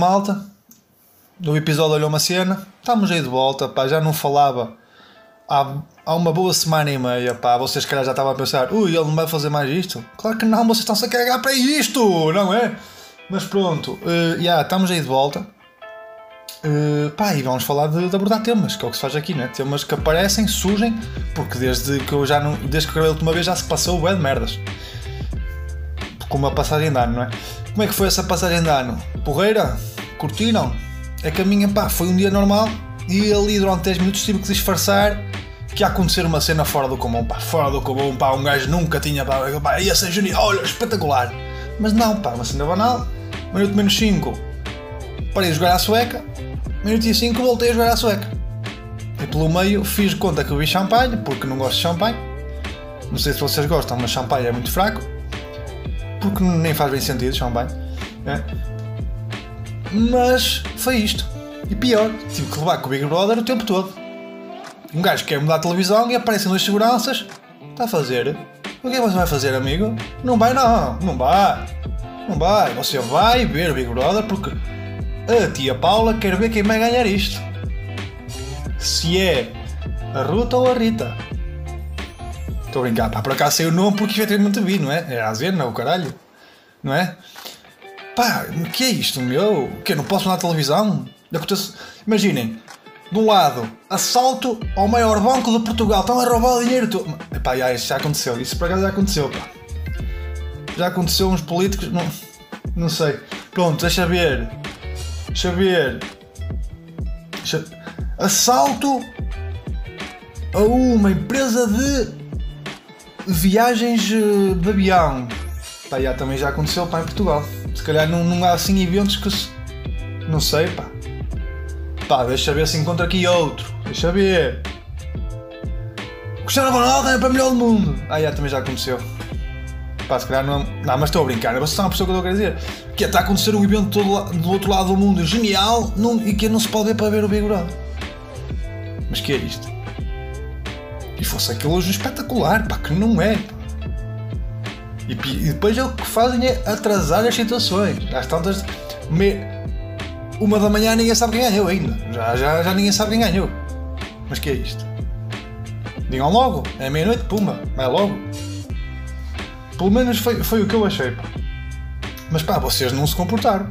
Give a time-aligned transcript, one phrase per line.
[0.00, 0.42] malta.
[1.38, 2.66] No episódio Olhou uma Cena.
[2.80, 3.86] Estamos aí de volta, pá.
[3.86, 4.72] Já não falava
[5.50, 5.74] há,
[6.06, 7.58] há uma boa semana e meia, pá.
[7.58, 10.02] Vocês, calhar, já estavam a pensar: ui, ele não vai fazer mais isto?
[10.16, 12.74] Claro que não, vocês estão-se a cagar para isto, não é?
[13.28, 15.46] Mas pronto, uh, yeah, estamos aí de volta.
[16.64, 19.16] Uh, pá, e vamos falar de, de, abordar temas, que é o que se faz
[19.16, 19.48] aqui, né?
[19.48, 20.98] Temas que aparecem, surgem,
[21.34, 22.54] porque desde que eu já não.
[22.54, 24.58] Desde que eu gravei a última vez já se passou o de merdas.
[26.28, 27.30] Com uma passagem de ano, não é?
[27.70, 29.00] Como é que foi essa passagem de ano?
[29.24, 29.76] Porreira?
[30.20, 30.76] Curtiram?
[31.22, 32.68] É que a minha, pá, foi um dia normal
[33.08, 35.18] e ali durante 10 minutos tive que disfarçar
[35.74, 38.68] que ia acontecer uma cena fora do comum, pá, fora do comum, pá, um gajo
[38.68, 41.32] nunca tinha, pá, pá ia ser genial, olha, espetacular.
[41.78, 43.06] Mas não, pá, uma cena banal,
[43.54, 44.38] minuto menos 5,
[45.32, 46.22] parei de jogar à sueca,
[46.84, 48.28] minuto e 5 voltei a jogar à sueca.
[49.22, 52.16] E pelo meio fiz conta que bebi champanhe, porque não gosto de champanhe.
[53.10, 55.00] Não sei se vocês gostam, mas champanhe é muito fraco.
[56.20, 57.70] Porque nem faz bem sentido champanhe.
[58.26, 58.69] É?
[59.92, 61.26] Mas foi isto.
[61.68, 63.92] E pior, tive que levar com o Big Brother o tempo todo.
[64.94, 67.26] Um gajo quer mudar a televisão e aparecem dois seguranças.
[67.70, 68.36] Está a fazer?
[68.82, 69.94] O que é que você vai fazer, amigo?
[70.24, 71.66] Não vai não, não vai.
[72.28, 72.72] Não vai.
[72.74, 74.50] Você vai ver o Big Brother porque
[75.28, 77.40] a tia Paula quer ver quem vai ganhar isto.
[78.78, 79.52] Se é
[80.14, 81.14] a Ruta ou a Rita.
[82.66, 85.04] Estou a brincar, pá, por acaso sei o nome porque efetivamente vi, não é?
[85.08, 86.14] É a Zena, o caralho.
[86.82, 87.16] Não é?
[88.20, 89.64] Pá, o que é isto, meu?
[89.64, 91.06] O que Não posso na televisão?
[92.06, 92.60] Imaginem,
[93.10, 97.18] de um lado, assalto ao maior banco de Portugal, estão a roubar o dinheiro todo.
[97.34, 99.48] Epá, já, isso já aconteceu, isso por acaso já aconteceu, pá.
[100.76, 102.06] Já aconteceu uns políticos, não,
[102.76, 103.18] não sei.
[103.52, 104.50] Pronto, deixa ver.
[105.28, 106.00] Deixa ver.
[107.38, 107.64] Deixa...
[108.18, 109.00] Assalto
[110.52, 112.12] a uma empresa de
[113.26, 115.26] viagens eh, de avião.
[115.88, 117.42] Pá, já, também já aconteceu pá, em Portugal.
[117.74, 119.48] Se calhar não, não há assim eventos que se...
[120.28, 120.86] Não sei, pá.
[122.08, 123.72] Pá, deixa ver se encontro aqui outro.
[123.84, 124.60] Deixa ver.
[126.42, 127.94] Cristiano Ronaldo é para melhor do mundo.
[128.08, 128.98] Ah, já, também já aconteceu.
[130.08, 130.64] Pá, se calhar não.
[130.84, 131.54] Não, mas estou a brincar.
[131.54, 132.56] Vocês estão a perceber que eu querer dizer.
[132.96, 135.94] Que é, está a acontecer um evento todo, do outro lado do mundo genial
[136.24, 137.72] e que não se pode ver para ver o Big Brother.
[139.08, 139.68] Mas que é isto?
[141.16, 143.36] E fosse aquilo hoje espetacular, pá, que não é.
[143.36, 143.59] Pá.
[145.10, 145.14] E,
[145.52, 147.98] depois é o que fazem é atrasar as situações.
[148.14, 148.64] Às tantas.
[149.10, 149.34] Me,
[150.40, 151.96] uma da manhã ninguém sabe quem ganhou ainda.
[152.12, 153.50] Já, já, já ninguém sabe quem ganhou.
[154.28, 154.86] Mas que é isto?
[156.08, 158.16] Digam logo, é meia-noite, pumba, vai logo.
[159.76, 161.10] Pelo menos foi, foi o que eu achei.
[161.10, 161.24] Pá.
[162.30, 163.68] Mas pá, vocês não se comportaram.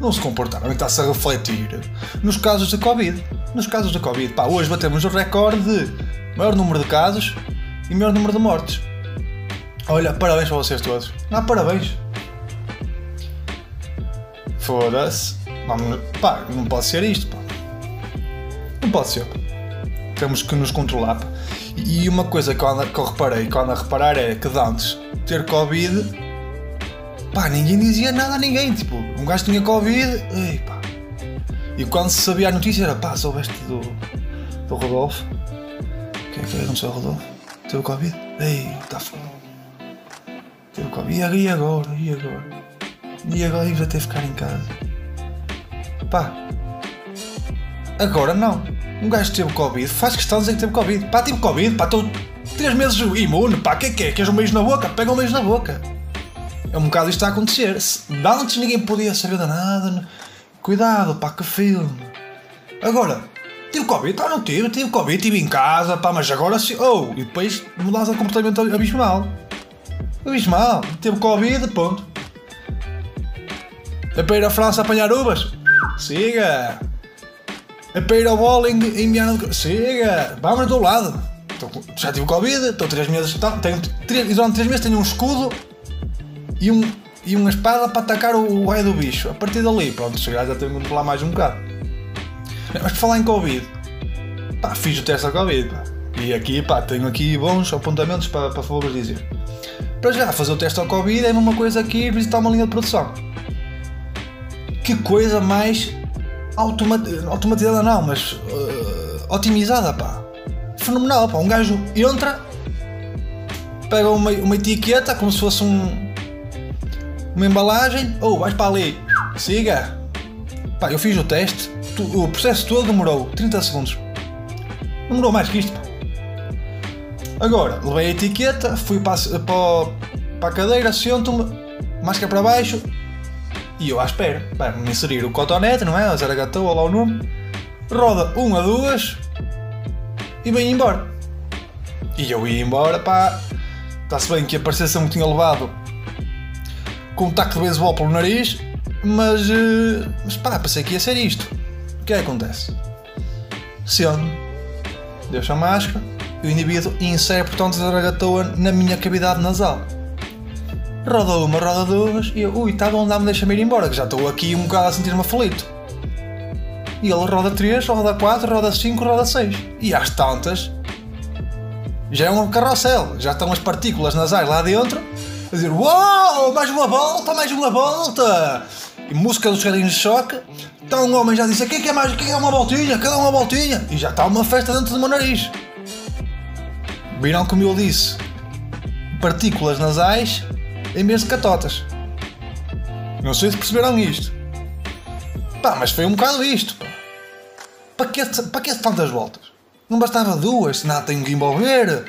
[0.00, 0.72] Não se comportaram.
[0.72, 1.80] Está-se a refletir
[2.22, 3.22] nos casos de Covid.
[3.54, 4.32] Nos casos de Covid.
[4.32, 7.34] Pá, hoje batemos o recorde de maior número de casos
[7.90, 8.80] e maior número de mortes.
[9.88, 11.12] Olha, parabéns para vocês todos.
[11.30, 11.96] Não, parabéns.
[14.58, 15.36] Foda-se.
[15.68, 15.76] Não,
[16.20, 17.38] pá, não pode ser isto, pá.
[18.82, 19.26] Não pode ser.
[20.16, 21.26] Temos que nos controlar, pá.
[21.76, 24.48] E uma coisa que eu, que eu reparei, que eu ando a reparar é que
[24.48, 26.04] de antes ter Covid,
[27.32, 28.74] pá, ninguém dizia nada a ninguém.
[28.74, 30.80] Tipo, um gajo tinha Covid, ei, pá.
[31.78, 33.80] E quando se sabia a notícia era, pá, soubeste do,
[34.66, 35.22] do Rodolfo.
[35.24, 37.22] O que é que aconteceu, Rodolfo?
[37.68, 38.16] Teve Covid?
[38.40, 39.45] Ei, está foda.
[40.84, 41.36] Covid.
[41.36, 41.88] E agora?
[41.98, 42.44] E agora?
[43.34, 44.68] E agora íamos até ficar em casa.
[46.10, 46.32] Pá,
[47.98, 48.62] agora não.
[49.02, 51.06] Um gajo teve Covid, faz questão de dizer que teve Covid.
[51.06, 52.08] Pá, tive Covid, pá, estou
[52.56, 54.12] 3 meses imune, pá, que é que é?
[54.12, 54.88] Queres um beijo na boca?
[54.90, 55.82] Pega um beijo na boca.
[56.72, 57.76] É um bocado isto a acontecer.
[58.10, 60.08] Antes ninguém podia saber de nada.
[60.62, 61.90] Cuidado, pá, que filme.
[62.82, 63.24] Agora,
[63.72, 64.22] tive Covid?
[64.22, 66.76] Ah, não tive, tive Covid, estive em casa, pá, mas agora sim.
[66.78, 69.26] Oh, e depois mudança de comportamento abismal.
[70.26, 70.82] Abismal.
[71.00, 72.04] Teve Covid, ponto.
[74.16, 75.52] É para ir à França apanhar uvas?
[75.98, 76.80] Siga!
[77.94, 79.52] É para ir ao bowling em Miano.
[79.52, 80.38] Siga!
[80.40, 81.22] Vamos do lado!
[81.96, 83.36] Já tive Covid, estou 3 meses.
[83.62, 83.80] Tenho,
[84.10, 85.50] e durante 3 meses tenho um escudo
[86.60, 86.82] e, um,
[87.24, 89.30] e uma espada para atacar o raio do bicho.
[89.30, 91.56] A partir dali, pronto, chegar já tenho que controlar mais um bocado.
[92.72, 93.66] Mas por falar em Covid,
[94.60, 95.84] pá, fiz o teste da Covid, pá.
[96.20, 99.35] E aqui, pá, tenho aqui bons apontamentos para, para favor dizer.
[100.00, 102.70] Para já, fazer o teste ao Covid é uma coisa aqui visitar uma linha de
[102.70, 103.12] produção
[104.86, 105.92] que coisa mais
[106.56, 110.22] automatizada não, mas uh, otimizada, pá.
[110.78, 111.38] Fenomenal, pá.
[111.38, 112.40] Um gajo entra,
[113.90, 116.12] pega uma, uma etiqueta como se fosse um,
[117.34, 118.96] uma embalagem, ou oh, vais para ali,
[119.36, 119.98] siga.
[120.78, 121.68] Pá, eu fiz o teste,
[121.98, 123.98] o processo todo demorou 30 segundos.
[125.08, 125.85] Demorou mais que isto, pá.
[127.38, 129.92] Agora, levei a etiqueta, fui para, para,
[130.40, 131.44] para a cadeira, sento-me,
[132.02, 132.82] máscara para baixo
[133.78, 134.48] e eu à espera.
[134.56, 136.04] Pá, me inserir o cotonete, não é?
[136.04, 137.28] A Zaragatou, lá o nome.
[137.92, 139.18] Roda 1 um a 2
[140.44, 141.06] e vem embora.
[142.16, 143.38] E eu ia embora, pá.
[144.04, 145.68] Está-se bem que a parecer me tinha levado
[147.16, 148.58] com um taco de beisebol pelo nariz,
[149.02, 151.42] mas, uh, mas pá, pensei que ia ser isto.
[152.00, 152.74] O que é que acontece?
[153.84, 154.30] Sendo,
[155.30, 156.15] deixa a máscara
[156.46, 159.80] e o indivíduo insere portanto a zaragatoa na minha cavidade nasal.
[161.06, 164.04] Roda uma, roda duas e eu, ui, tá bom, dá-me, deixa-me ir embora, que já
[164.04, 165.66] estou aqui um bocado a sentir-me aflito.
[167.02, 169.56] E ele roda 3, roda 4, roda 5, roda 6.
[169.80, 170.70] E às tantas,
[172.10, 176.70] já é um carrossel, já estão as partículas nasais lá dentro, a dizer: Uau, mais
[176.70, 178.66] uma volta, mais uma volta!
[179.08, 180.36] E música dos carinhos de choque.
[180.82, 182.14] Está um homem já disse: que é mais?
[182.16, 182.98] Quem é uma voltinha?
[182.98, 183.86] Quer dar uma voltinha?
[183.90, 185.50] E já está uma festa dentro do meu nariz.
[187.20, 188.16] Viram como eu disse?
[189.20, 190.44] Partículas nasais
[190.94, 191.84] em vez de catotas.
[193.22, 194.32] Não sei se perceberam isto.
[195.62, 196.76] Pá, mas foi um bocado isto.
[197.96, 199.42] Para que, para que tantas voltas?
[199.88, 202.04] Não bastava duas, senão tenho que envolver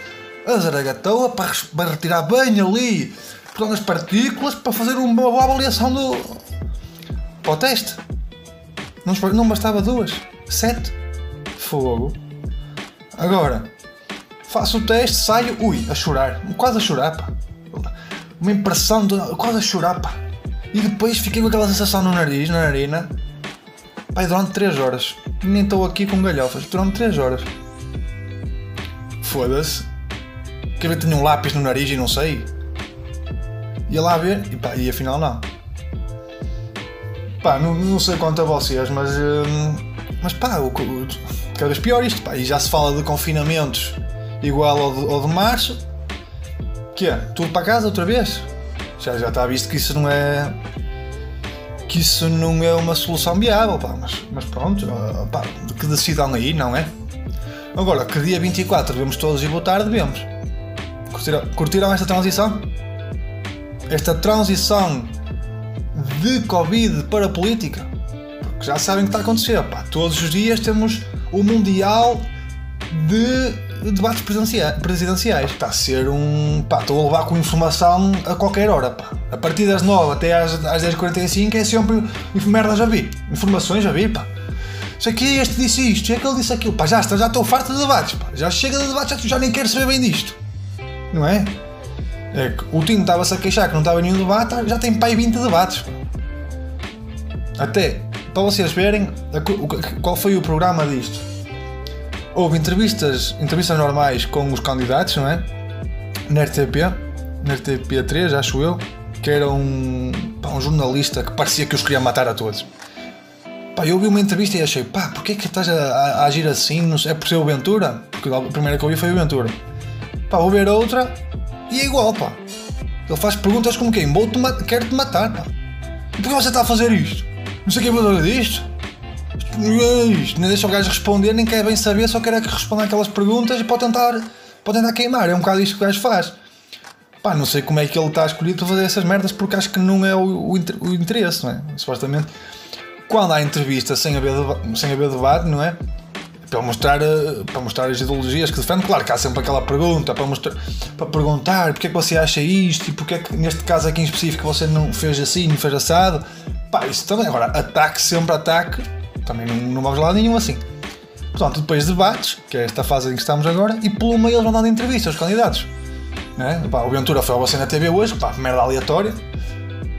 [0.45, 3.13] a zaragatoa para, para retirar bem ali
[3.57, 6.15] portanto, as partículas para fazer uma boa avaliação do.
[7.41, 7.95] para o teste.
[9.05, 10.11] Não, não bastava duas.
[10.47, 10.93] Sete.
[11.57, 12.13] Fogo.
[13.17, 13.71] Agora,
[14.49, 16.41] faço o teste, saio, ui, a chorar.
[16.55, 17.27] Quase a chorar, pá
[18.39, 20.13] uma impressão de quase a chorar, pá.
[20.73, 23.09] E depois fiquei com aquela sensação no nariz, na narina,
[24.13, 25.15] pá, durante 3 horas.
[25.43, 27.41] Nem estou aqui com galhofas, durante 3 horas.
[29.23, 29.85] Foda-se.
[30.79, 32.45] Quer ver, tinha um lápis no nariz e não sei.
[33.89, 35.41] Ia lá ver e pá, e afinal não.
[37.41, 39.11] Pá, não, não sei quanto a vocês, mas.
[39.17, 39.75] Hum,
[40.21, 41.07] mas pá, o, o,
[41.53, 42.35] cada vez pior isto, pá.
[42.35, 43.93] E já se fala de confinamentos
[44.41, 45.87] igual ao de, ao de março
[46.97, 47.15] que é?
[47.35, 48.41] Tudo para casa outra vez?
[48.99, 50.51] Já, já está visto que isso não é.
[51.87, 54.87] que isso não é uma solução viável, pá, mas, mas pronto,
[55.31, 55.43] pá,
[55.79, 56.87] que decidam aí, não é?
[57.77, 60.19] Agora, que dia 24 devemos todos ir votar, devemos.
[61.11, 62.59] Curtiram, curtiram esta transição?
[63.91, 65.07] Esta transição
[66.19, 67.85] de Covid para política?
[68.41, 69.83] Porque já sabem o que está a acontecer, pá.
[69.91, 72.19] Todos os dias temos o Mundial
[73.07, 75.51] de debates presidenciais.
[75.51, 76.63] Está a ser um.
[76.67, 78.91] Pá, estou a levar com informação a qualquer hora.
[78.91, 79.11] Pá.
[79.31, 82.03] A partir das 9 até às, às 10h45 é sempre
[82.45, 83.09] merda já vi.
[83.31, 84.25] Informações já vi, pá.
[84.99, 86.73] Isso aqui, este disse isto, é que ele disse aquilo.
[86.73, 88.27] Pá, já, já estou farto de debates, pá.
[88.33, 90.35] Já chega de debates, já, já nem quero saber bem disto.
[91.13, 91.45] Não é?
[92.33, 95.35] é o Tino estava-se a queixar que não estava nenhum debate, já tem pai 20
[95.35, 95.85] debates.
[97.57, 98.01] Até,
[98.33, 99.09] para vocês verem,
[100.01, 101.36] qual foi o programa disto
[102.37, 105.43] houve entrevistas, entrevistas normais com os candidatos, não é?
[106.29, 106.75] Na RTP,
[107.43, 108.77] na RTP3, acho eu,
[109.23, 112.63] que era um, pá, um jornalista que parecia que os queria matar a todos.
[113.75, 116.47] Pá, eu ouvi uma entrevista e achei, pá, porquê que estás a, a, a agir
[116.47, 116.93] assim?
[117.07, 118.03] É por ser o Ventura?
[118.11, 119.49] Porque a primeira que eu ouvi foi o Ventura.
[120.29, 121.11] Pá, vou ver outra
[121.71, 122.31] e é igual, pá.
[123.09, 124.13] Ele faz perguntas como quem?
[124.13, 125.43] Vou-te quero-te matar, pá.
[126.11, 127.25] Porquê você está a fazer isto?
[127.65, 128.63] Não sei quem fazer disto
[129.57, 133.07] nem deixa o gajo responder, nem quer bem saber, só quer é que responda aquelas
[133.07, 134.21] perguntas e pode tentar,
[134.63, 135.29] pode tentar queimar.
[135.29, 136.33] É um bocado isto que o gajo faz.
[137.21, 139.69] Pá, não sei como é que ele está escolhido para fazer essas merdas porque acho
[139.69, 141.61] que não é o, o, o interesse, não é?
[141.75, 142.27] Supostamente,
[143.07, 144.33] quando há entrevista sem haver,
[144.75, 145.75] sem haver debate, não é?
[146.49, 150.13] Para mostrar, eh, para mostrar as ideologias que defende, claro que há sempre aquela pergunta
[150.13, 150.55] para, mostrar,
[150.95, 153.99] para perguntar porque é que você acha isto e porque é que neste caso aqui
[153.99, 156.23] em específico você não fez assim, não fez assado.
[156.71, 157.27] Pá, isso também.
[157.27, 158.81] Agora, ataque sempre ataque
[159.27, 160.57] também não, vamos lá nenhum assim.
[161.31, 164.43] Portanto, depois debates, que é esta fase em que estamos agora, e pelo meio eles
[164.43, 165.67] vão dando entrevistas aos candidatos.
[166.37, 166.63] Né?
[166.71, 169.13] Pá, o Ventura foi ao você TV hoje, pá, merda aleatória.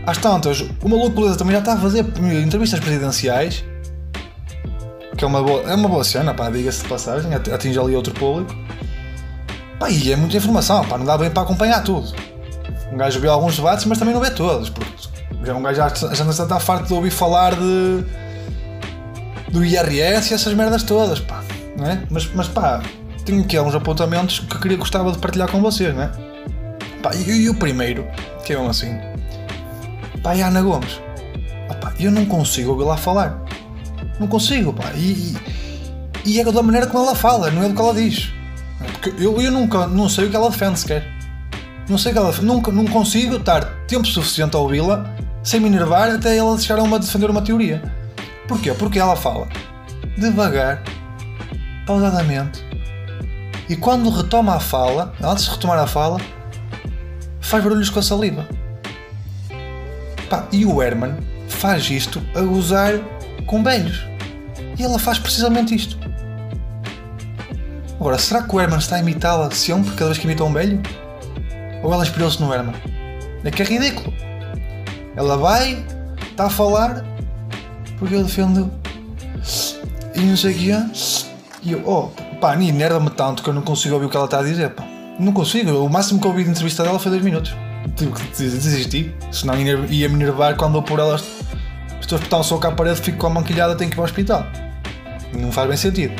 [0.04, 2.04] Às tantas, o maluco beleza também já está a fazer
[2.42, 3.64] entrevistas presidenciais,
[5.16, 8.14] que é uma boa, é uma boa cena, pá, diga-se de passagem, atinge ali outro
[8.14, 8.54] público.
[9.78, 12.12] Pá, e é muita informação, pá, não dá bem para acompanhar tudo.
[12.92, 14.90] Um gajo vê alguns debates, mas também não vê todos, porque
[15.44, 18.04] já um gajo já, já está farto de ouvir falar de
[19.50, 21.42] do IRS e essas merdas todas, pá.
[21.80, 21.98] É?
[22.10, 22.82] mas, mas pá,
[23.24, 26.10] tenho aqui alguns apontamentos que queria gostava de partilhar com vocês, não é?
[27.00, 28.04] Pá, e, e o primeiro,
[28.44, 28.98] que é um assim,
[30.22, 31.00] pá, e Ana Gomes,
[31.80, 33.40] pá, eu não consigo ouvir lá falar.
[34.18, 34.92] Não consigo, pá.
[34.96, 35.36] E,
[36.24, 38.32] e, e é da maneira como ela fala, não é do que ela diz.
[38.92, 41.06] Porque eu, eu nunca, não sei o que ela defende sequer.
[41.88, 45.68] Não sei o que ela nunca, não consigo estar tempo suficiente a ouvi-la sem me
[45.68, 47.82] enervar até ela chegar a uma defender uma teoria.
[48.48, 48.72] Porquê?
[48.72, 49.46] Porque ela fala
[50.16, 50.82] devagar,
[51.86, 52.64] pausadamente.
[53.68, 56.18] E quando retoma a fala, antes de retomar a fala,
[57.40, 58.48] faz barulhos com a saliva.
[60.28, 61.16] Pá, e o Herman
[61.48, 62.94] faz isto a gozar
[63.46, 64.04] com velhos.
[64.78, 65.98] E ela faz precisamente isto.
[68.00, 70.80] Agora, será que o Herman está a imitá-la sempre, cada vez que imita um velho?
[71.82, 72.74] Ou ela inspirou-se no Herman?
[73.44, 74.12] É que é ridículo.
[75.16, 75.84] Ela vai,
[76.30, 77.04] está a falar,
[77.98, 78.66] porque ele defende
[80.14, 80.86] e não sei o que é.
[81.62, 82.08] E eu, oh,
[82.40, 84.70] pá, nem enerva-me tanto que eu não consigo ouvir o que ela está a dizer,
[84.70, 84.84] pá.
[85.18, 87.54] Não consigo, o máximo que eu ouvi de entrevista dela foi 2 minutos.
[87.96, 91.24] Tive que desistir, senão ia me enervar quando eu por elas.
[92.00, 94.04] Estou a espetar um soco à parede, fico com a manquilhada, tenho que ir ao
[94.04, 94.46] hospital.
[95.32, 96.14] Não faz bem sentido.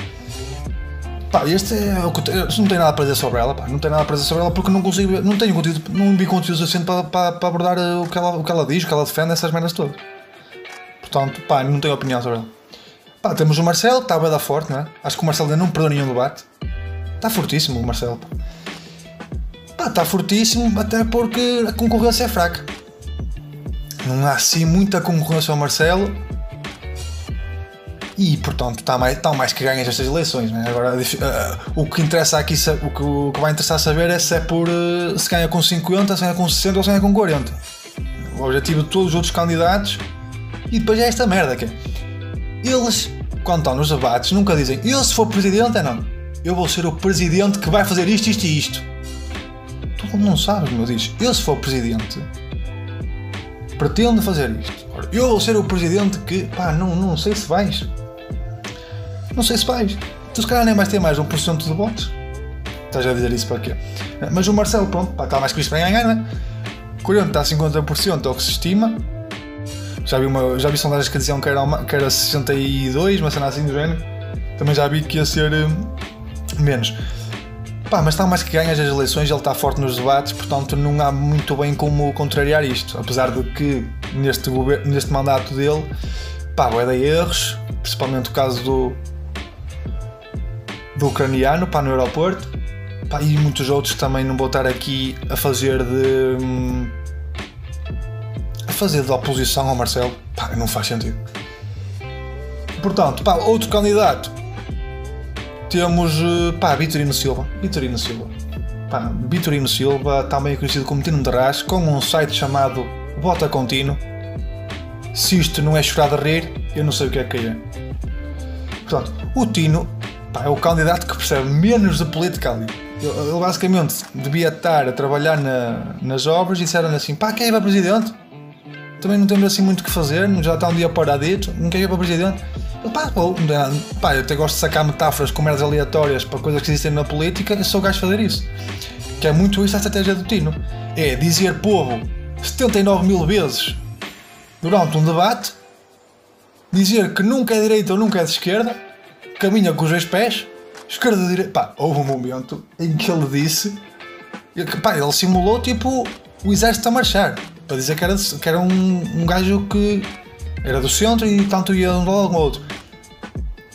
[1.31, 2.31] Pá, este é o que
[2.61, 4.51] não tem nada para dizer sobre ela, pá, não tem nada para dizer sobre ela
[4.51, 8.09] porque não consigo não tenho conteúdo, não vi conteúdo suficiente para, para, para abordar o
[8.09, 9.95] que, ela, o que ela diz, o que ela defende, essas merdas todas.
[11.11, 12.49] Portanto, pá, não tenho opinião sobre ela.
[13.23, 14.87] Pá, temos o Marcelo, que está bem da forte, não é?
[15.03, 16.45] Acho que o Marcelo ainda não perdeu nenhum debate.
[17.17, 18.19] Está fortíssimo o Marcelo,
[19.77, 19.87] pá.
[19.87, 22.65] Está fortíssimo, até porque a concorrência é fraca.
[24.07, 26.15] Não há assim muita concorrência ao Marcelo
[28.17, 30.51] e portanto está mais, está mais que ganhas estas eleições.
[30.51, 30.65] Né?
[30.69, 34.69] Agora uh, o que interessa aqui, o que, vai interessar saber é se é por
[34.69, 37.53] uh, se ganha com 50, se ganha com 60 ou se ganha com 40.
[38.39, 39.99] O objetivo de todos os outros candidatos
[40.71, 41.69] e depois é esta merda que é.
[42.65, 43.11] Eles,
[43.45, 46.05] quando estão nos debates, nunca dizem eu se for presidente é não.
[46.45, 48.83] Eu vou ser o presidente que vai fazer isto, isto e isto.
[49.99, 51.13] Tu não sabes, meu diz.
[51.21, 52.21] Eu se for presidente
[53.79, 54.87] pretendo fazer isto.
[55.13, 57.89] Eu vou ser o presidente que, pá, não, não sei se vais.
[59.35, 59.97] Não sei se vais.
[60.35, 62.11] Tu se calhar nem vais ter mais de 1% de votos.
[62.87, 63.77] Estás a dizer isso para quê?
[64.33, 66.25] Mas o Marcelo, pronto, pá, está mais que isto para ganhar, não é?
[67.03, 68.97] 40 a 50% é o que se estima.
[70.09, 73.31] Já vi, uma, já vi sondagens que diziam que era, uma, que era 62, uma
[73.31, 74.03] cena assim do género.
[74.57, 76.95] Também já vi que ia ser uh, menos.
[77.91, 80.99] Pá, mas está mais que ganhas as eleições, ele está forte nos debates, portanto não
[81.07, 82.97] há muito bem como contrariar isto.
[82.97, 84.49] Apesar de que neste,
[84.87, 85.85] neste mandato dele,
[86.57, 88.97] pá, vai dar erros, principalmente o caso do,
[90.97, 92.49] do ucraniano para no aeroporto
[93.11, 96.98] pá, e muitos outros também não vou estar aqui a fazer de a
[98.79, 101.19] fazer de oposição ao Marcelo pá, não faz sentido.
[102.81, 104.31] Portanto pá, outro candidato.
[105.69, 106.13] Temos
[106.61, 107.47] pá, Vitorino Silva.
[107.61, 108.27] Vitorino Silva.
[108.89, 112.87] Pá, Vitorino Silva também conhecido como Tino de Rás com um site chamado
[113.21, 113.99] Vota Contínuo.
[115.13, 117.57] Se isto não é chorar de rir eu não sei o que é que é.
[118.89, 119.89] Portanto o Tino
[120.33, 122.67] pá, é o candidato que percebe menos de política ali.
[123.03, 127.51] Ele basicamente devia estar a trabalhar na, nas obras e disseram assim: pá, quer ir
[127.51, 128.13] para presidente?
[129.01, 131.79] Também não temos assim muito o que fazer, já está um dia paradito, não quer
[131.79, 132.45] ir para presidente?
[132.83, 133.35] Ele, pá, ou,
[134.01, 137.05] pá, eu até gosto de sacar metáforas com merdas aleatórias para coisas que existem na
[137.05, 138.45] política, eu sou o gajo de fazer isso.
[139.21, 140.55] Que é muito isso a estratégia do Tino:
[140.97, 142.01] é dizer povo
[142.43, 143.77] 79 mil vezes
[144.63, 145.53] durante um debate,
[146.73, 148.89] dizer que nunca é direita ou nunca é de esquerda
[149.39, 150.47] caminha com os dois pés,
[150.89, 151.51] esquerda e direita.
[151.51, 153.79] Pá, houve um momento em que ele disse.
[154.83, 156.07] Pá, ele simulou tipo
[156.45, 157.37] o exército a marchar.
[157.69, 160.03] Para dizer que era, que era um, um gajo que
[160.65, 162.63] era do centro e tanto ia um lado como outro.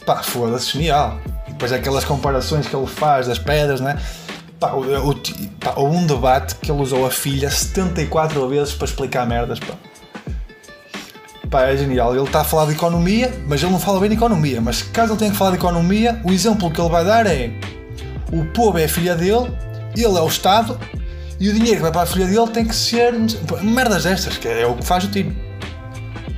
[0.04, 1.20] Pá, foda-se, genial.
[1.48, 4.02] E depois aquelas comparações que ele faz das pedras, né?
[4.60, 5.16] Pá, o, o,
[5.60, 9.76] pá, um debate que ele usou a filha 74 vezes para explicar merdas, pá.
[11.52, 12.16] Pá, é genial.
[12.16, 14.60] Ele está a falar de economia, mas ele não fala bem de economia.
[14.60, 17.52] Mas caso ele tenha que falar de economia, o exemplo que ele vai dar é:
[18.32, 19.56] o povo é a filha dele,
[19.96, 20.80] ele é o Estado,
[21.40, 23.14] e o dinheiro que vai para a filha dele tem que ser
[23.62, 25.36] merdas destas, que é o que faz o Tino.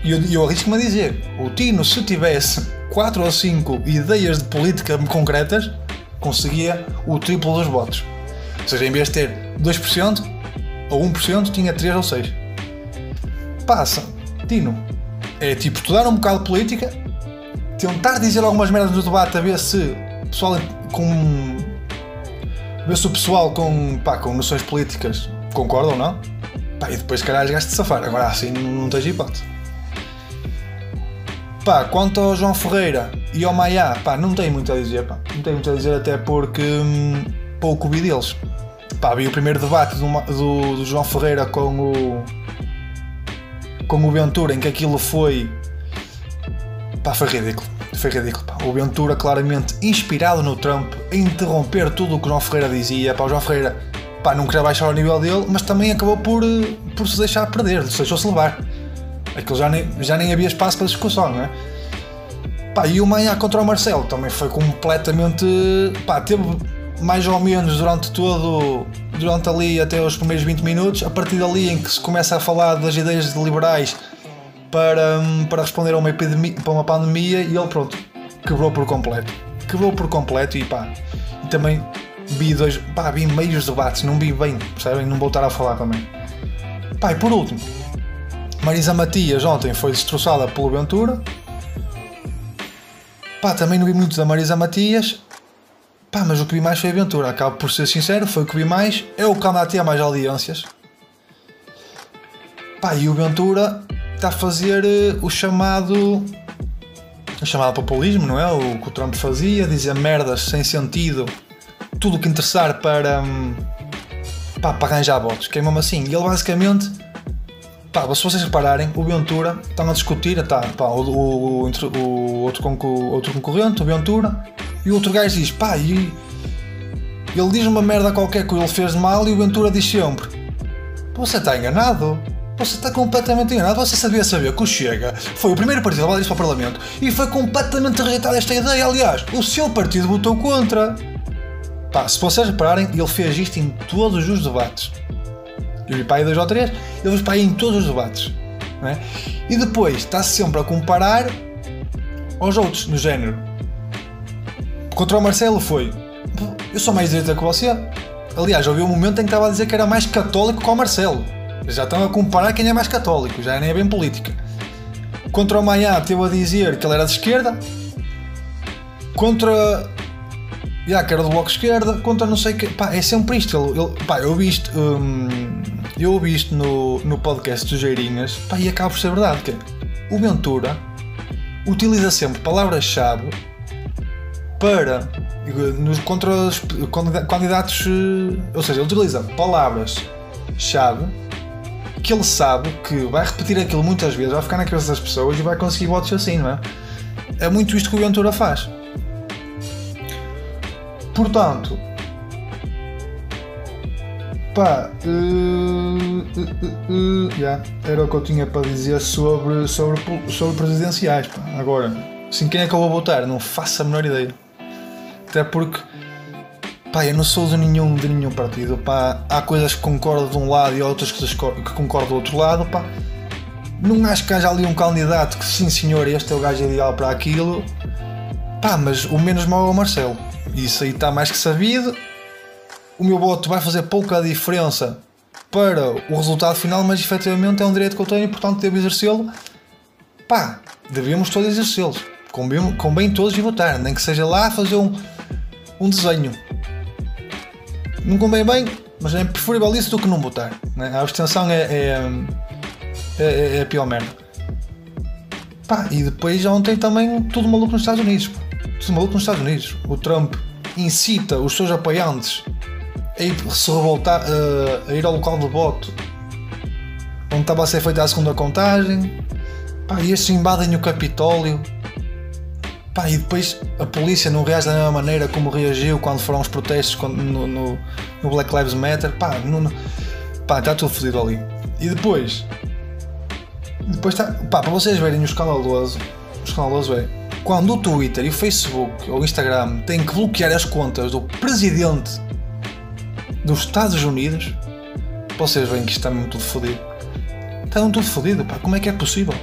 [0.04, 4.46] E eu, eu arrisco-me a dizer: o Tino, se tivesse 4 ou 5 ideias de
[4.46, 5.70] política concretas,
[6.20, 8.04] conseguia o triplo dos votos.
[8.62, 10.24] Ou seja, em vez de ter 2%
[10.90, 12.34] ou 1%, tinha 3 ou 6.
[13.66, 14.04] Passa,
[14.48, 14.78] Tino,
[15.40, 16.92] é tipo estudar um bocado de política,
[17.78, 20.60] tentar dizer algumas merdas no debate a ver se o pessoal
[20.92, 21.58] com.
[22.88, 26.20] Ver se o pessoal com, pá, com noções políticas concorda ou não.
[26.80, 28.04] Pá, e depois, caralho, gasto de safar.
[28.04, 29.44] Agora assim não, não tens hipótese.
[31.64, 35.18] Pá, quanto ao João Ferreira e ao Maia, pá, não tenho muito a dizer, pá.
[35.36, 37.26] Não tenho muito a dizer até porque hum,
[37.60, 38.36] pouco vi deles.
[39.02, 42.24] Pá, vi o primeiro debate do, do, do João Ferreira com o
[43.88, 45.50] com o Ventura, em que aquilo foi.
[47.04, 47.75] pá, foi ridículo.
[47.98, 48.46] Foi ridículo.
[48.46, 48.58] Pá.
[48.66, 53.14] O Ventura, claramente inspirado no Trump, a interromper tudo o que o João Ferreira dizia.
[53.14, 53.76] Pá, o João Ferreira
[54.24, 56.44] pá, não queria baixar o nível dele, mas também acabou por,
[56.96, 58.60] por se deixar perder, deixou-se levar.
[59.36, 61.50] Aquilo já nem, já nem havia espaço para discussão, não é?
[62.74, 65.46] Pá, e o Maia contra o Marcelo também foi completamente.
[66.08, 66.44] pá, teve
[67.02, 68.88] mais ou menos durante todo,
[69.20, 72.40] durante ali até os primeiros 20 minutos, a partir dali em que se começa a
[72.40, 73.96] falar das ideias de liberais
[74.76, 77.98] para, hum, para responder a uma epidemia, para uma pandemia e ele pronto,
[78.46, 79.32] quebrou por completo.
[79.70, 80.90] Quebrou por completo e pá,
[81.46, 81.82] e também
[82.28, 85.06] vi dois, pá, vi meios debates, não vi bem, percebem?
[85.06, 86.06] Não vou estar a falar também.
[87.00, 87.58] Pá, e por último,
[88.64, 91.24] Marisa Matias ontem foi destroçada pelo Ventura.
[93.42, 95.22] Pá, também não vi muito da Marisa Matias.
[96.12, 97.30] Pá, mas o que vi mais foi a Ventura.
[97.30, 99.06] Acabo por ser sincero, foi o que vi mais.
[99.18, 100.66] É o canal a mais audiências.
[102.82, 106.24] Pá, e o Ventura está a fazer uh, o chamado.
[107.42, 108.52] O chamado populismo, não é?
[108.52, 111.26] O que o Trump fazia, dizer merdas sem sentido,
[112.00, 113.22] tudo o que interessar para.
[113.22, 113.56] Um,
[114.62, 116.04] pá, para arranjar votos, que é mesmo assim.
[116.04, 116.90] E ele basicamente
[117.92, 122.42] Pá, se vocês repararem, o Ventura estão a discutir, tá, pá, o, o, o, o
[122.42, 122.70] outro,
[123.10, 124.44] outro concorrente, o Ventura,
[124.86, 126.12] e o outro gajo diz, pá, e
[127.36, 130.28] ele diz uma merda qualquer que ele fez de mal e o Ventura diz sempre:
[131.16, 132.18] Você está enganado.
[132.58, 133.76] Você está completamente enganado.
[133.76, 136.48] Você sabia saber que o Chega foi o primeiro partido a levar isso para o
[136.48, 138.86] Parlamento e foi completamente rejeitada esta ideia.
[138.86, 140.96] Aliás, o seu partido votou contra.
[141.92, 144.92] Pá, se vocês repararem, ele fez isto em todos os debates.
[145.88, 148.32] Eu vi para aí dois ou três, ele fez para aí em todos os debates.
[148.84, 148.98] É?
[149.50, 151.26] E depois está-se sempre a comparar
[152.40, 153.38] aos outros, no género.
[154.94, 155.92] Contra o Marcelo foi.
[156.74, 157.76] Eu sou mais direita que você.
[158.36, 160.76] Aliás, houve um momento em que estava a dizer que era mais católico que o
[160.76, 161.35] Marcelo.
[161.68, 164.34] Já estão a comparar quem é mais católico, já nem é bem política.
[165.32, 167.58] Contra o Maia teve a dizer que ele era de esquerda.
[169.16, 169.90] Contra
[170.88, 172.68] Yeah, que era do bloco esquerda, contra não sei que.
[172.68, 173.58] Pá, é sempre isto.
[173.58, 175.28] Ele, ele, pá, eu ouvi isto, hum,
[175.98, 179.42] eu ouvi isto no, no podcast dos Geirinhas pá, e acaba por ser verdade.
[179.42, 179.56] Que
[180.14, 180.78] o Ventura
[181.66, 183.30] utiliza sempre palavras-chave
[184.60, 185.10] para
[185.80, 186.62] nos, contra os
[187.28, 187.88] candidatos.
[187.88, 191.06] Eh, ou seja, ele utiliza palavras-chave
[192.06, 195.40] que ele sabe que vai repetir aquilo muitas vezes, vai ficar na cabeça das pessoas
[195.40, 196.60] e vai conseguir votos assim, não é?
[197.40, 198.70] É muito isto que o Ventura faz.
[201.16, 201.80] Portanto,
[204.54, 210.58] pá, uh, uh, uh, yeah, era o que eu tinha para dizer sobre, sobre, sobre
[210.58, 211.26] presidenciais.
[211.26, 211.42] Pá.
[211.58, 211.92] Agora,
[212.30, 213.26] assim, quem é que eu vou votar?
[213.26, 214.32] Não faço a menor ideia.
[215.28, 215.80] Até porque,
[216.96, 218.78] pá, eu não sou de nenhum, de nenhum partido.
[218.78, 219.20] Pá.
[219.28, 222.64] Há coisas que concordo de um lado e outras que, que concordo do outro lado.
[222.68, 222.86] Pá.
[223.82, 226.94] Não acho que haja ali um candidato que, sim senhor, este é o gajo ideal
[226.94, 227.66] para aquilo.
[228.62, 230.16] Pá, mas o menos mau é o Marcelo.
[230.54, 231.94] Isso aí está mais que sabido.
[232.98, 235.00] O meu voto vai fazer pouca diferença
[235.52, 238.78] para o resultado final, mas efetivamente é um direito que eu tenho e portanto devo
[238.78, 239.30] exercê-lo.
[240.30, 241.98] Pá, devemos todos exercê-los.
[242.32, 244.98] Convém, convém todos votar, nem que seja lá fazer um,
[245.78, 246.45] um desenho.
[248.06, 248.66] Não convém bem,
[249.02, 250.54] mas é preferível isso do que não votar.
[250.76, 250.92] Né?
[250.94, 252.02] A abstenção é, é,
[253.20, 254.08] é, é a pior merda.
[255.68, 258.30] Pá, e depois ontem também tudo maluco nos Estados Unidos.
[258.80, 259.76] Tudo maluco nos Estados Unidos.
[259.88, 260.36] O Trump
[260.78, 262.44] incita os seus apoiantes
[263.18, 265.92] a ir se revoltar, uh, a ir ao local de voto
[267.36, 269.20] onde estava a ser feita a segunda contagem.
[269.88, 271.62] Pá, e estes invadem o Capitólio.
[272.96, 276.48] Pá, e depois a polícia não reage da mesma maneira como reagiu quando foram os
[276.48, 277.78] protestos no, no,
[278.24, 279.12] no Black Lives Matter.
[279.18, 279.70] Pá, não,
[280.48, 281.38] pá, está tudo fodido ali.
[281.82, 282.46] E depois,
[283.86, 286.00] depois está, pá, para vocês verem o escandaloso,
[286.42, 287.06] o escandaloso é
[287.44, 291.22] quando o Twitter e o Facebook ou o Instagram têm que bloquear as contas do
[291.22, 292.22] presidente
[293.44, 294.54] dos Estados Unidos,
[295.38, 296.80] vocês veem que está mesmo tudo fodido.
[297.66, 298.58] Está mesmo tudo fodido, pá.
[298.58, 299.34] Como é que é possível?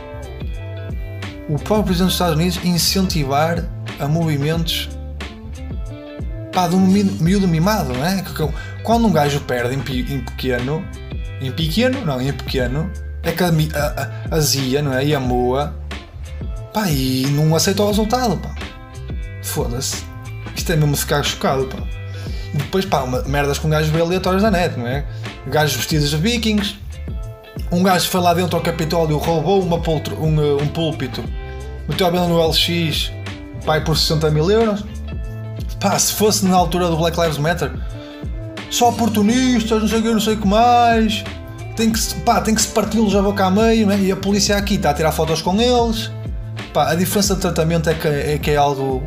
[1.48, 3.64] O próprio presidente dos Estados Unidos incentivar
[3.98, 4.88] a movimentos
[6.52, 8.24] pá, de um miúdo mimado, não é?
[8.82, 10.84] Quando um gajo perde em, pequeno,
[11.40, 12.90] em pequeno, não, em pequeno,
[13.22, 13.48] é que a,
[14.30, 15.04] a, a Zia, não é?
[15.04, 15.82] E a Moa
[16.72, 18.54] Pá, e não aceita o resultado, pá.
[19.42, 20.04] Foda-se.
[20.56, 21.78] Isto é mesmo ficar chocado, pá.
[22.54, 25.04] E depois, pá, uma, merdas com gajos aleatórios da net, não é?
[25.48, 26.76] Gajos vestidos de vikings.
[27.72, 31.24] Um gajo foi lá dentro ao Capitólio, roubou uma poltro, um, um púlpito,
[31.88, 33.10] meteu a venda no LX,
[33.64, 34.84] pá, por 60 mil euros.
[35.80, 37.72] Pá, se fosse na altura do Black Lives Matter,
[38.70, 41.24] só oportunistas, não sei o que, não sei o que mais.
[41.74, 43.98] Tem que, pá, tem que se parti-los a boca a meio, é?
[43.98, 46.10] e a polícia aqui está a tirar fotos com eles
[46.72, 49.02] Pá, a diferença de tratamento é que é, que é algo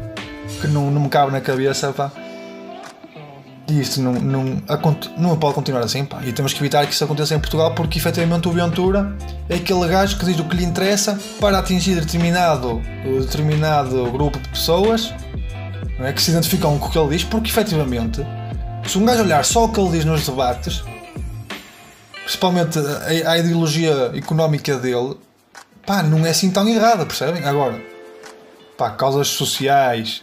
[0.62, 2.12] que não, não me cabe na cabeça, pá.
[3.68, 4.62] Isto não, não,
[5.18, 6.22] não pode continuar assim, pá.
[6.24, 9.16] E temos que evitar que isso aconteça em Portugal porque efetivamente o Ventura
[9.50, 12.80] é aquele gajo que diz o que lhe interessa para atingir determinado,
[13.20, 15.12] determinado grupo de pessoas
[15.98, 16.14] não é?
[16.14, 18.26] que se identificam com o que ele diz, porque efetivamente,
[18.86, 20.84] se um gajo olhar só o que ele diz nos debates,
[22.24, 25.16] principalmente a, a ideologia económica dele,
[25.86, 27.44] pá, não é assim tão errada, percebem?
[27.46, 27.82] Agora,
[28.78, 30.22] pá, causas sociais,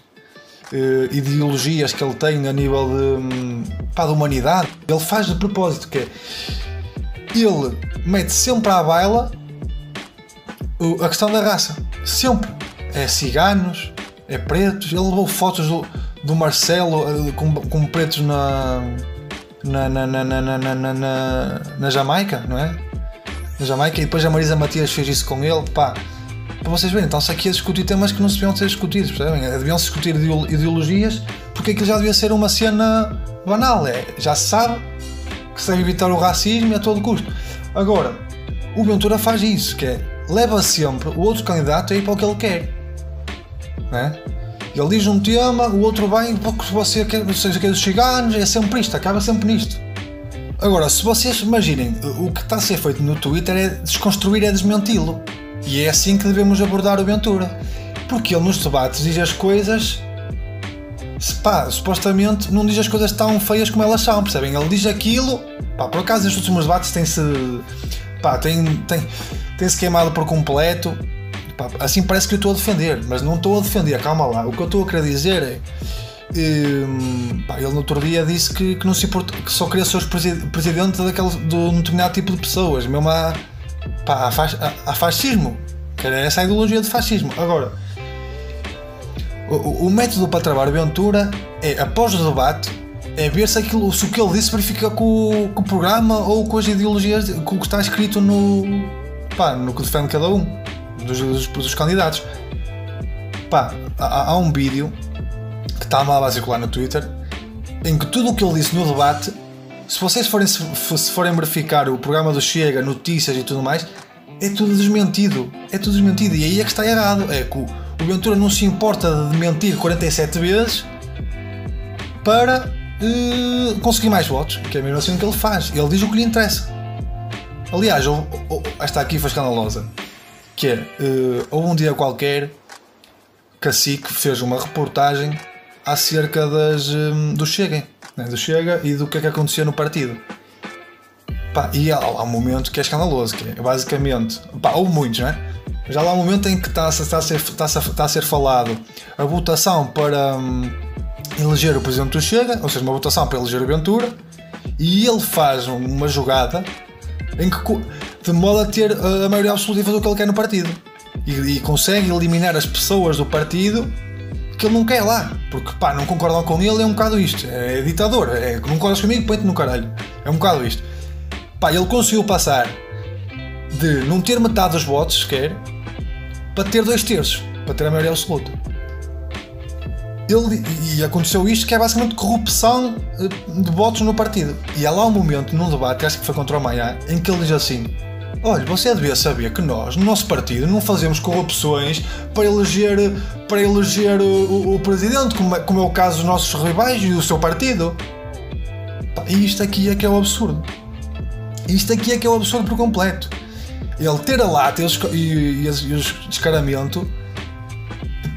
[0.72, 5.34] eh, ideologias que ele tem a nível de, hum, pá, de humanidade, ele faz de
[5.34, 6.08] propósito, que é,
[7.34, 9.30] ele mete sempre à baila
[11.02, 12.50] a questão da raça, sempre,
[12.94, 13.92] é ciganos,
[14.26, 15.86] é pretos, ele levou fotos do,
[16.24, 18.82] do Marcelo eh, com, com pretos na,
[19.62, 22.76] na, na, na, na, na, na, na Jamaica, não é?
[23.60, 25.94] Na Jamaica, e depois a Marisa Matias fez isso com ele, pá.
[26.62, 29.40] Para vocês verem, então-se aqui a discutir temas que não se deviam ser discutidos, percebem?
[29.40, 31.20] Deviam-se discutir ideologias,
[31.52, 34.80] porque aquilo já devia ser uma cena banal, é, já se sabe
[35.54, 37.32] que se deve evitar o racismo a todo custo.
[37.74, 38.14] Agora,
[38.76, 42.16] o Ventura faz isso, que é, leva sempre o outro candidato a ir para o
[42.16, 42.74] que ele quer,
[43.90, 44.22] não é?
[44.74, 48.36] Ele diz um tema, o outro vem, porque você quer, seja que é dos ciganos,
[48.36, 49.78] é sempre isto, acaba sempre nisto.
[50.60, 54.52] Agora, se vocês imaginem, o que está a ser feito no Twitter é desconstruir, é
[54.52, 55.20] desmenti-lo.
[55.66, 57.60] E é assim que devemos abordar o Ventura.
[58.08, 60.00] Porque ele nos debates diz as coisas.
[61.42, 64.54] Pá, supostamente não diz as coisas tão feias como elas são, percebem?
[64.54, 65.40] Ele diz aquilo.
[65.76, 67.20] Pá, por acaso, nestes últimos debates tem-se.
[68.20, 69.06] Pá, tem, tem,
[69.56, 70.96] tem-se queimado por completo.
[71.56, 74.46] Pá, assim parece que eu estou a defender, mas não estou a defender, calma lá.
[74.46, 75.60] O que eu estou a querer dizer é.
[76.34, 79.84] Um, pá, ele no outro dia disse que, que, não se importa, que só queria
[79.84, 80.02] ser
[80.50, 83.34] presidente daquele, de um determinado tipo de pessoas, mesmo a,
[84.04, 85.56] pá, a, faz, a fascismo,
[86.02, 87.32] era essa a ideologia de fascismo.
[87.36, 87.72] Agora,
[89.48, 91.30] o, o, método para travar Ventura
[91.62, 92.70] é, após o debate,
[93.16, 96.46] é ver se, aquilo, se o que ele disse verifica com, com o programa ou
[96.46, 98.64] com as ideologias, com o que está escrito no,
[99.36, 100.46] pá, no que defende cada um
[101.04, 102.22] dos, dos, dos candidatos.
[103.50, 104.92] Pá, há, há, um vídeo
[105.78, 107.06] que está mal a circular no Twitter
[107.84, 109.32] em que tudo o que ele disse no debate,
[109.88, 113.86] se vocês forem, se, forem verificar o programa do Chega, notícias e tudo mais,
[114.40, 115.52] é tudo desmentido.
[115.70, 116.34] É tudo desmentido.
[116.34, 117.30] E aí é que está errado.
[117.32, 117.66] É que o,
[118.04, 120.84] Ventura não se importa de mentir 47 vezes
[122.24, 122.68] para
[123.00, 125.70] uh, conseguir mais votos, que é mesmo assim que ele faz.
[125.72, 126.68] Ele diz o que lhe interessa.
[127.72, 128.04] Aliás,
[128.80, 129.88] esta aqui foi escandalosa
[130.56, 132.50] que é, uh, houve um dia qualquer
[133.60, 135.38] que a SIC fez uma reportagem
[135.84, 137.84] acerca das, um, do Chega,
[138.16, 140.16] né, do Chega e do que é que acontecia no partido.
[141.54, 145.20] Pá, e há, há, um momento que é escandaloso, que é basicamente, pá, houve muitos,
[145.20, 145.52] não é?
[145.90, 148.08] Já lá há um momento em que está, está, a, ser, está, a, está a
[148.08, 148.78] ser falado
[149.18, 150.70] a votação para um,
[151.38, 154.08] eleger o presidente do Chega, ou seja, uma votação para eleger o Ventura,
[154.78, 156.64] e ele faz uma jogada
[157.38, 157.58] em que
[158.22, 160.70] de modo a ter a maioria absoluta do que ele quer no partido.
[161.26, 163.92] E, e, consegue eliminar as pessoas do partido
[164.62, 165.32] que ele não quer lá.
[165.50, 167.46] Porque pá, não concordam com ele, é um bocado isto.
[167.50, 168.30] É ditador.
[168.30, 169.92] É, não concordas comigo, põe-te no caralho.
[170.24, 170.82] É um bocado isto.
[171.58, 172.68] Pá, ele conseguiu passar
[173.80, 175.52] de não ter metade dos votos sequer
[176.54, 178.52] para ter dois terços, para ter a maioria absoluta.
[180.28, 180.62] Ele,
[180.94, 183.28] e aconteceu isto que é basicamente corrupção eh,
[183.60, 184.56] de votos no partido.
[184.76, 187.30] E há lá um momento num debate, acho que foi contra o Maia, em que
[187.30, 187.86] ele diz assim:
[188.44, 192.02] Olha, você devia saber que nós, no nosso partido, não fazemos corrupções
[192.34, 193.12] para eleger,
[193.48, 197.08] para eleger o, o presidente, como é, como é, o caso dos nossos rivais e
[197.08, 197.96] do seu partido.
[199.28, 200.60] E isto aqui é que é o absurdo.
[201.68, 203.30] Isto aqui é que é o absurdo por completo.
[204.00, 207.08] Ele ter a lata e, o descaramento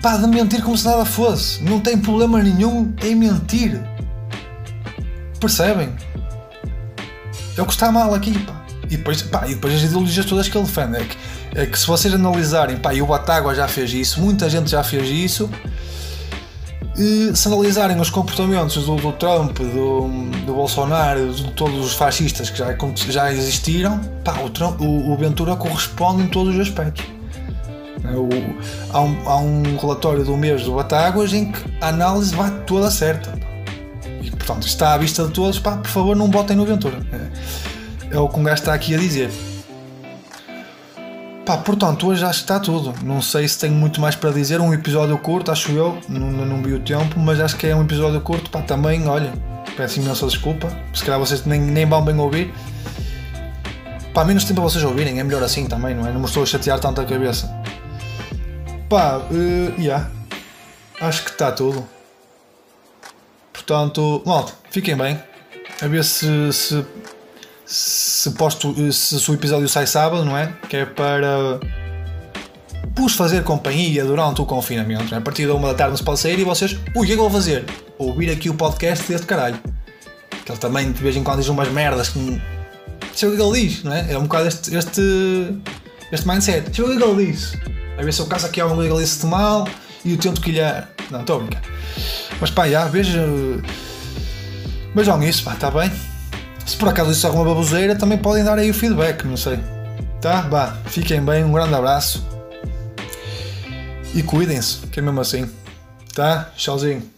[0.04, 1.64] pá, de mentir como se nada fosse.
[1.64, 3.82] Não tem problema nenhum em mentir.
[5.40, 5.90] Percebem?
[7.58, 8.65] É o que está mal aqui, pá.
[8.90, 10.98] E depois, pá, e depois as ideologias todas que ele defende.
[10.98, 11.18] É que,
[11.56, 14.84] é que se vocês analisarem, pá, e o Batágua já fez isso, muita gente já
[14.84, 15.50] fez isso.
[16.98, 20.08] E se analisarem os comportamentos do, do Trump, do,
[20.46, 22.74] do, Bolsonaro, de todos os fascistas que já,
[23.10, 27.06] já existiram, pá, o, Trump, o, o Ventura corresponde em todos os aspectos.
[28.06, 28.30] O,
[28.94, 32.90] há, um, há um relatório do mês do Batáguas em que a análise vai toda
[32.90, 33.34] certa.
[34.22, 36.98] E portanto está à vista de todos, pá, por favor não botem no Ventura.
[38.16, 39.30] É o que um gajo está aqui a dizer.
[41.46, 42.96] Pá, portanto, hoje acho que está tudo.
[43.04, 44.62] Não sei se tenho muito mais para dizer.
[44.62, 46.00] Um episódio curto, acho eu.
[46.08, 48.50] Não, não vi o tempo, mas acho que é um episódio curto.
[48.50, 49.34] Pá, também, olha,
[49.76, 50.72] peço imensa desculpa.
[50.94, 52.54] Se calhar vocês nem, nem vão bem ouvir.
[54.14, 55.20] Pá, menos tempo para vocês ouvirem.
[55.20, 56.12] É melhor assim também, não é?
[56.14, 57.54] Não me estou a chatear tanto a cabeça.
[58.88, 60.10] Pá, uh, yeah.
[61.02, 61.86] Acho que está tudo.
[63.52, 65.22] Portanto, malta, fiquem bem.
[65.82, 66.86] A ver se, se
[67.66, 70.54] se, posto, se, se o episódio sai sábado, não é?
[70.70, 71.60] Que é para
[72.96, 75.14] pus fazer companhia durante o confinamento.
[75.14, 77.16] A partir da uma da tarde não se pode sair e vocês, o que é
[77.16, 77.66] que eu vou fazer?
[77.98, 79.60] Ouvir aqui o podcast deste caralho.
[80.46, 82.20] Que ele também de vez em quando diz umas merdas que.
[82.20, 84.12] Não o que ele diz, não é?
[84.12, 85.02] É um bocado este, este,
[86.12, 86.76] este mindset.
[86.76, 87.58] Sei o que ele diz.
[87.98, 89.68] A ver se eu caso aqui alguma coisa que ele disse de mal
[90.04, 90.90] e eu tento quilhar.
[91.10, 91.64] Não, estou a brincar.
[92.40, 93.62] Mas pá, já, vejo.
[94.94, 95.92] Vejam isso, pá, está bem?
[96.66, 99.60] Se por acaso disse alguma baboseira, também podem dar aí o feedback, não sei.
[100.20, 100.42] Tá?
[100.42, 102.26] Vá, fiquem bem, um grande abraço.
[104.14, 105.50] E cuidem-se, que é mesmo assim.
[106.14, 106.50] Tá?
[106.56, 107.15] Tchauzinho.